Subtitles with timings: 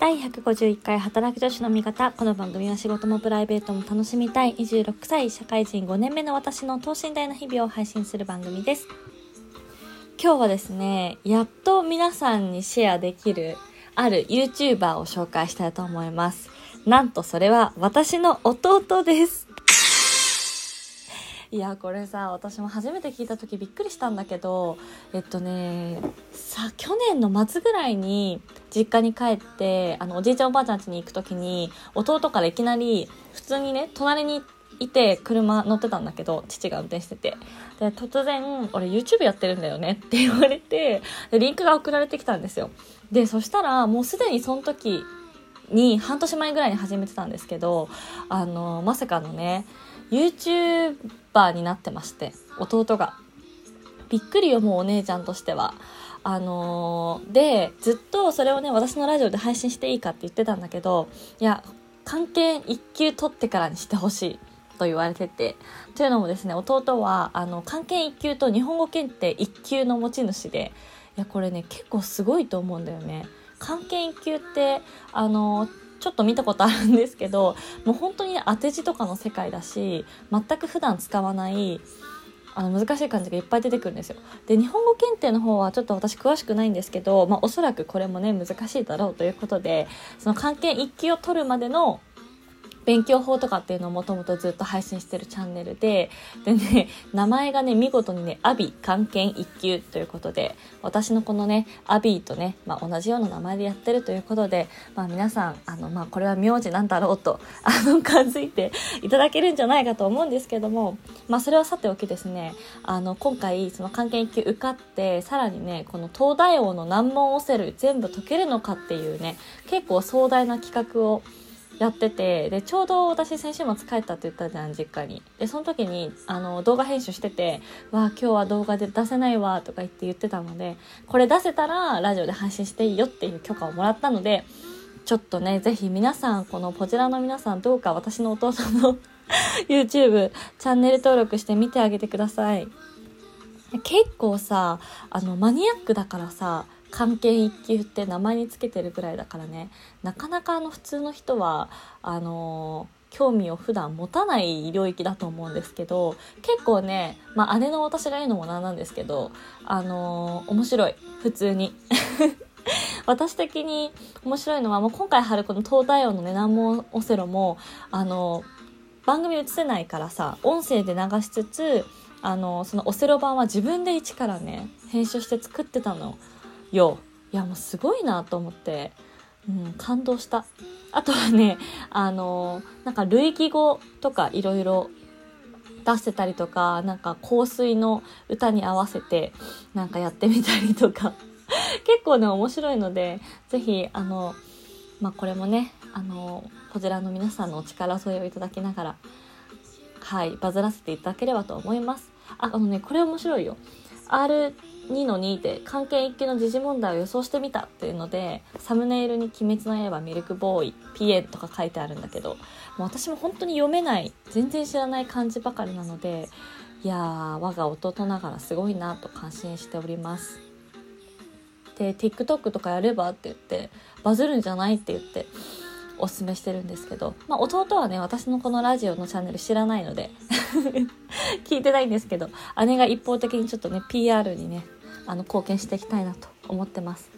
[0.00, 2.10] 第151回働く女子の味方。
[2.12, 8.88] この番組は仕事もプライベートも楽しみたい26歳社会人5年目の私の等身大の日々を配信する番組です。
[10.18, 13.58] 今日はですね、やっと皆さんにシェアできる
[13.94, 16.48] ある YouTuber を紹介したいと思います。
[16.86, 19.48] なんとそれは私の弟です。
[21.52, 24.78] いやこれさ私も初めて聞いた時びっくりしたんだけど
[25.12, 28.40] えっとねさ去年の末ぐらいに
[28.74, 34.42] 実家に帰ってあのおじいちゃんおばあちゃん家に行く時に弟からいきなり普通にね隣に
[34.78, 37.36] いて車乗ってたんだけど父が運転してて。
[37.78, 42.70] で突然「俺 YouTube やってるんだよね」って言われてでリンクが送られてきたんですよ。
[43.10, 45.02] でそしたらもうすでにその時
[45.70, 47.88] に半年前ぐらいに始めてたんですけど
[48.28, 49.64] あのまさかのね
[50.10, 53.14] YouTuber になってまして弟が。
[54.10, 55.74] びっくりよもうお姉ちゃんとしては
[56.22, 61.64] あのー、でずっとそれをね私のラジオで配信していいかって言ってたんだけどいや
[62.04, 64.38] 関係1級取ってからにしてほしい
[64.78, 65.56] と言われてて
[65.94, 70.72] というのもですね弟はあの関係1級と日本語検定1級の持ち主で
[71.16, 73.26] いやこれね結構すごいと思うんだよね。
[73.58, 74.80] 関係1級って
[75.12, 75.68] あの
[76.00, 81.80] ちょっと見たことあるんですけどもう本当に、当て字とかの世界だし全く普段使わない
[82.54, 84.16] あの難しい漢字がいっぱい出てくるんですよ。
[84.46, 92.00] で日本語検定の方はちょっと私詳しくないんですけど、まあ、おそらくこれもね難しいだろうということでその漢検1級を取るまでの
[92.84, 96.10] 勉強法とかっていうのをもともとずっと配信してるチャンネルで、
[96.44, 110.96] でね、名前がね、見事にね、アビ関係一級ということで、私のこのね、アビーとね、まあ、同じような名前でやってるということで、まあ皆さん、あの、まあこれは名字なんだろうと、 あの、感づいていただけるんじゃないかと思うんですけども、
[111.28, 119.36] まあそれはさておきですね、あの、今回、その関係一級受かって、さらにね、この東大王の難問オセル全部解けるのかっていうね、
[119.68, 121.22] 結構壮大な企画を
[121.80, 125.22] やっててでちょうど私先週末帰ったって言ったじゃん実家に。
[125.38, 130.76] でその時にあの動画編集してて「わあ今日は動画で出せないわ」とか言って言ってたので
[131.06, 134.44] これ出せたらラジオで配信していいよっていう許可をもらったので
[135.06, 138.98] ちょっとね是非皆さんこのポジラの皆さんどうか私のお父さんの
[139.66, 142.68] YouTube チャンネル登録して見てあげてください。
[143.84, 149.70] 結構さあのマニアックだからさ関係一級って名前につけてるぐらいだからね。
[150.02, 151.70] なかなかあの普通の人は
[152.02, 159.32] あの、興味を普段持たない領域だと思うんですけど結構ね、まあ、姉の私が言うのもなんなんですけど
[159.64, 160.94] あの、面白い。
[161.22, 161.74] 普通に。
[163.06, 163.90] 私的に
[164.24, 167.58] 面白いのはもう今回貼るこの東大王のね難問オセロも
[167.90, 168.44] あの、
[169.06, 171.84] 番組映せないからさ音声で流しつつ
[172.22, 176.18] あのそのオセロ版は自分で一からね編集して作ってたの。
[176.72, 176.98] よ。
[177.32, 178.92] いやもうすごいなと思って、
[179.48, 180.44] うん、感動した。
[180.92, 181.58] あとはね
[181.90, 184.90] あのなんか類義語とかいろいろ
[185.84, 189.32] 出せたりとかなんか香水の歌に合わせて
[189.74, 191.12] なんかやってみたりとか。
[191.84, 194.34] 結構ね面白いので是非あの
[195.00, 198.96] まあこれもねあのこちらの皆さんのお力添えをいただきながら
[199.98, 202.10] はいバズらせていただければと思います。
[202.38, 203.56] ああのねこれ面白いよ。
[204.08, 204.54] R
[204.90, 212.36] 2の2で関係一級の時事問題を予想してみたっていうのでサムネイルに「鬼滅の刃ミルクボーイ」「ピエン」とか書いてあるんだけども
[212.78, 216.28] う私も本当に読めない全然知らない漢字ばかりなので
[216.82, 220.40] いやー我が弟ながらすごいなと感心しております。
[221.78, 223.70] で TikTok とかやればって言って
[224.02, 225.26] バズるんじゃないって言って
[226.00, 230.10] おすすめしてるんですけど、まあ、弟はね私のこのラジオのチャンネル知らないので
[231.44, 232.28] 聞いてないんですけど
[232.66, 234.64] 姉が一方的にちょっとね PR にね
[235.06, 237.10] あの貢献していきたいなと思ってます。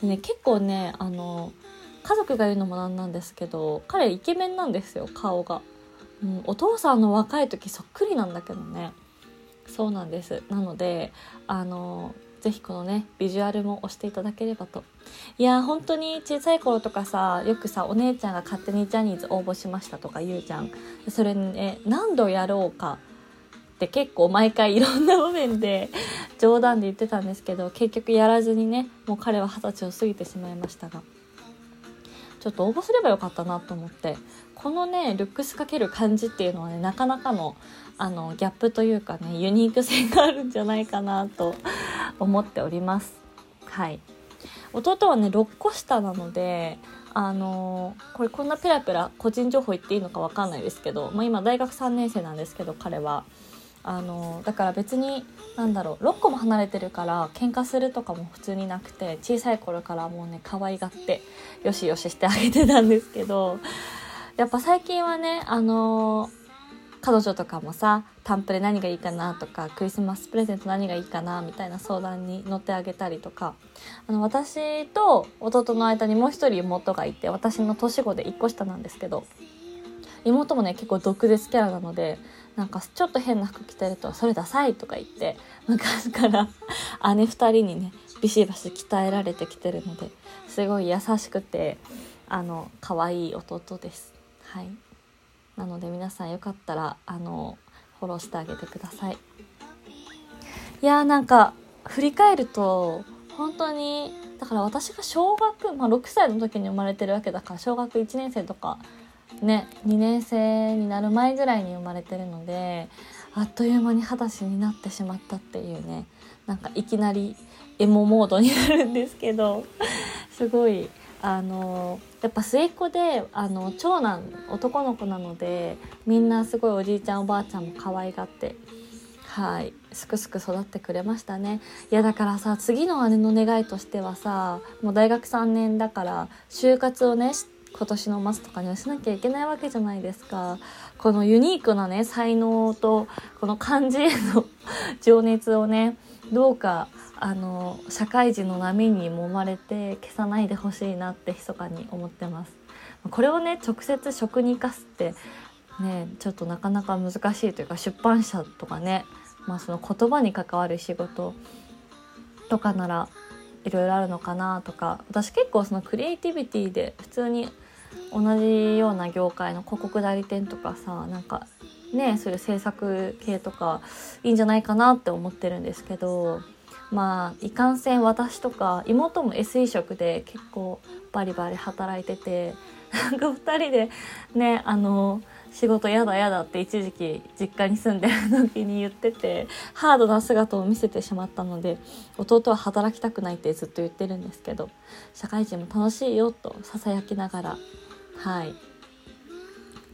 [0.00, 1.52] でね結構ねあの
[2.02, 5.60] 家族が言うのもなんなんですけど彼イケメンなんですよ顔が、
[6.22, 8.92] うん、お父さんの若い時そっくりなんだけどね。
[9.66, 10.42] そうなんです。
[10.48, 11.12] なので
[11.46, 14.84] あのぜひこのねビジュアルも押していただければと。
[15.36, 20.70] いや本当に小さい頃とかさよくさお姉ちゃんが勝手にジャニーズ応募しましたとか言うじゃん。
[21.08, 22.98] それね何度やろうか
[23.78, 25.88] って結構毎回いろんな場面で
[26.40, 31.00] 冗談で言ってたんですけど結局やらずにねもう彼は二十歳を過ぎてしまいましたが
[32.40, 34.16] ちょっと応募すればよかったなと思って
[34.56, 37.54] このねルックスかける感じっていうのはねなかなかの
[37.98, 41.54] あのギャップというかねユニーク性があるんじゃないかなと
[42.18, 43.12] 思っております。
[43.64, 44.00] はい。
[44.72, 46.78] 弟はね6個下なので
[47.14, 53.24] あのー、これこんなペラペラ個人情報言っていいのか分かんないですけど、まあ、今大学3年生なんですけど彼は。
[53.82, 55.24] あのだから別に
[55.56, 61.22] なんだろう6個も離れてるから喧嘩するとかも普通になくて小さい頃からもうね可愛がって
[61.64, 63.58] よしよししてあげてたんですけど
[64.36, 66.30] やっぱ最近はねあの
[67.00, 73.54] 彼女とかもさタンプレ何がいいかなとかクリスマスプレゼント何がいいかなみたいな相談に乗ってあげたりとか
[74.06, 79.24] あの私と弟の間にもう一人妹がいて私の年子で1個下なんですけど
[80.24, 82.18] 妹もね結構毒舌キャラなので
[82.56, 85.36] なんかちょっと変な服着てると「それダサい」とか言って
[85.66, 86.48] 昔から
[87.14, 90.10] 姉2人にねビシバシ鍛えられてきてるので
[90.48, 91.78] すごい優しくて
[92.28, 94.12] あの可愛い弟です。
[94.42, 94.68] はい
[95.58, 97.58] なので皆さんよかったらあの
[97.98, 99.18] フォローしてあげてください
[100.80, 101.52] いやーなんか
[101.84, 103.04] 振り返ると
[103.36, 108.78] 本当にだから私が小学、まあ、6歳の時に生まれてるわけだから小学1年生とか
[109.42, 112.88] ね2年生になる前ぐらいに生まれてるので
[113.34, 116.06] あっという間に二十歳になってしまったっていうね
[116.46, 117.36] なんかいきなり
[117.78, 119.64] エモモードになるんですけど
[120.32, 120.88] すごい
[121.20, 125.76] あのやっぱ末っ子であの長男男の子なので
[126.06, 128.56] みんなすごいおじいちゃんおばあちゃんも可愛がって
[129.26, 131.60] はいすくすく育ってくれましたね。
[131.92, 137.32] いやだからさ次の姉の願いとしてはさもう大学3年だから就活をね
[137.78, 140.58] 今年の末とかにはしなきゃいけないわけじゃないですか。
[140.98, 143.06] このユニークなね才能と
[143.40, 144.44] この漢字への
[145.00, 145.96] 情熱をね
[146.32, 146.88] どうか
[147.20, 152.52] あの社会人の波に揉まれて消さないでほしいなって密かに思ってます。
[153.08, 155.14] これをね直接職に生かすって
[155.80, 157.16] ねちょっとなかなか難し
[157.48, 159.04] いというか出版社とかね、
[159.46, 161.34] まあ、その言葉に関わる仕事
[162.50, 163.08] とかなら
[163.64, 167.48] いろいろあるのかなとか私結構そのクリエイティビティで普通に
[168.12, 171.46] 同じような業界の広告代理店とかさなんか
[171.92, 173.80] ねそういう制作系とか
[174.22, 176.40] いいんじゃないかなって思ってるんですけど
[176.90, 180.80] まあいかんせん私とか妹も SE 職で結構
[181.12, 182.54] バリバリ働いてて
[182.92, 183.90] なんか2人で
[184.34, 188.14] ねあの仕事やだやだって一時期実家に住んでる
[188.48, 191.78] 時に言っててハードな姿を見せてしまったので
[192.16, 194.70] 弟は働きたくないってずっと言ってるんですけど
[195.14, 197.58] 社会人も楽しいよとささやきながら
[198.18, 198.54] はい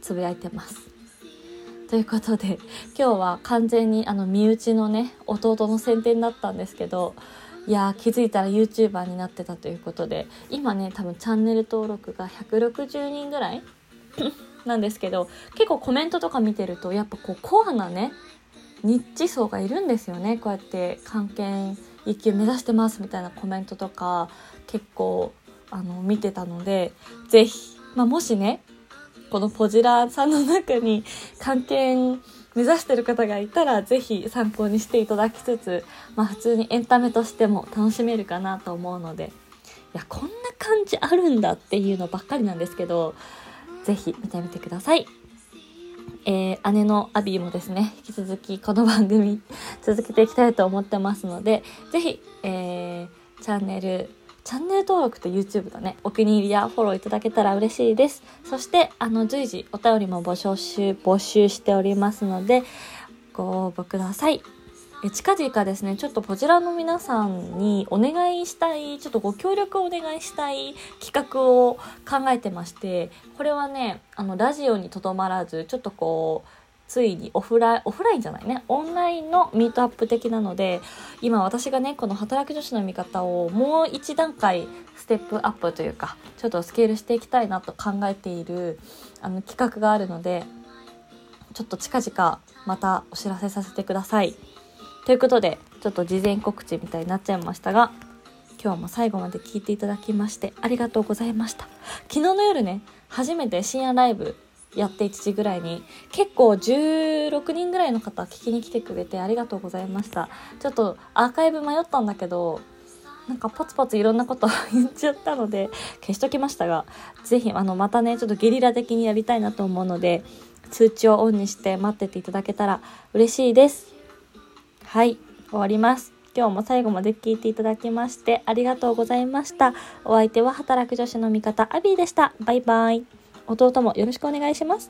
[0.01, 0.95] つぶやいてます。
[1.89, 2.57] ということで
[2.97, 7.15] 今日は完全にあの身内のね弟の宣伝だったんですけど
[7.67, 13.63] いや気づいたら YouTuber になってたということで今ね多分チャンネル登録が160人ぐらい
[14.65, 18.11] なんですけど結構コメントとか見てるとやっぱこうコアなね
[18.83, 20.37] ニッチ層がいるんですよね。
[20.37, 21.75] こうやって関係
[22.05, 24.29] 一級目指してますみたいなコメントとか
[24.67, 25.33] 結構
[25.71, 26.93] あの見てたので
[27.29, 28.61] 是非、まあ、もしね
[29.31, 31.03] このポジラーさんの中に
[31.39, 31.95] 関係
[32.55, 35.83] 目指してる方がいたら是非参考にしていただきつつ、
[36.15, 39.33] まあ、普通にエンタメとしても楽しめるかなと思うので
[39.93, 43.15] いやこんな感じあるんだっていうのばっかりなんですけど
[43.85, 45.05] 是非見てみてください。
[46.25, 49.41] えー、姉のアビーもですね、引き続きこの番組
[49.83, 54.09] 続けていきたいと思ってますので、ぜひ、えー、チャンネル
[54.43, 58.21] チャンネル登録と YouTube だね、お気に入りやフォローいただけたら嬉しいです。
[58.43, 62.61] そして、あの、随時お便りも募集、募集しておりますので、
[63.33, 64.43] ご応募ください。
[65.11, 71.75] 近々ですね、ちょっとこちらの皆さんにお願いしたい、ちょっとご協力をお願いしたい企画を
[72.09, 76.49] 考えてまして、これはね、あの、ラジオにとどまらず、ちょっとこう、
[76.87, 80.81] ついにオフライン、オフラインじゃないね、オンラインのミートアップ的なので、
[81.21, 88.79] 今私がね、この働く女子の味方をもう一段階ステップアップというか、ちょっとスケールしていきたいなと考えている
[89.21, 90.43] あの企画があるので、
[91.53, 94.35] ちょっと近々またお知らせさせてください。
[95.05, 97.91] ということで、ちょっと事前告知みたいになっちゃいましたが、
[98.61, 101.67] 今日も最後まで聞いていただきましてありがとうございました。
[102.09, 104.35] 昨日の夜ね、初めて深夜ライブ
[104.75, 110.27] やって1時ぐらいに結構16人ぐらいの方聞きに来てくれてありがとうございました
[110.59, 112.59] ちょっとアーカイブ迷ったんだけど
[113.29, 115.69] なんかポツポツいろんなこと言っちゃったので
[116.01, 116.85] 消しときましたが
[117.23, 120.25] 是非あのまたねちょっとゲリラ的にやりたいなと思うので
[120.71, 122.81] 通知をオンにして待ってていただけたら
[123.13, 123.94] 嬉しいです
[124.95, 125.17] はい
[125.49, 126.13] 終わります。
[126.33, 129.73] 今日も最後まで聞いていただきましてありがとうございました。
[130.05, 132.33] お相手は働く女子の味方アビーでした。
[132.39, 133.03] バイバイ。
[133.45, 134.89] 弟もよろしくお願いします。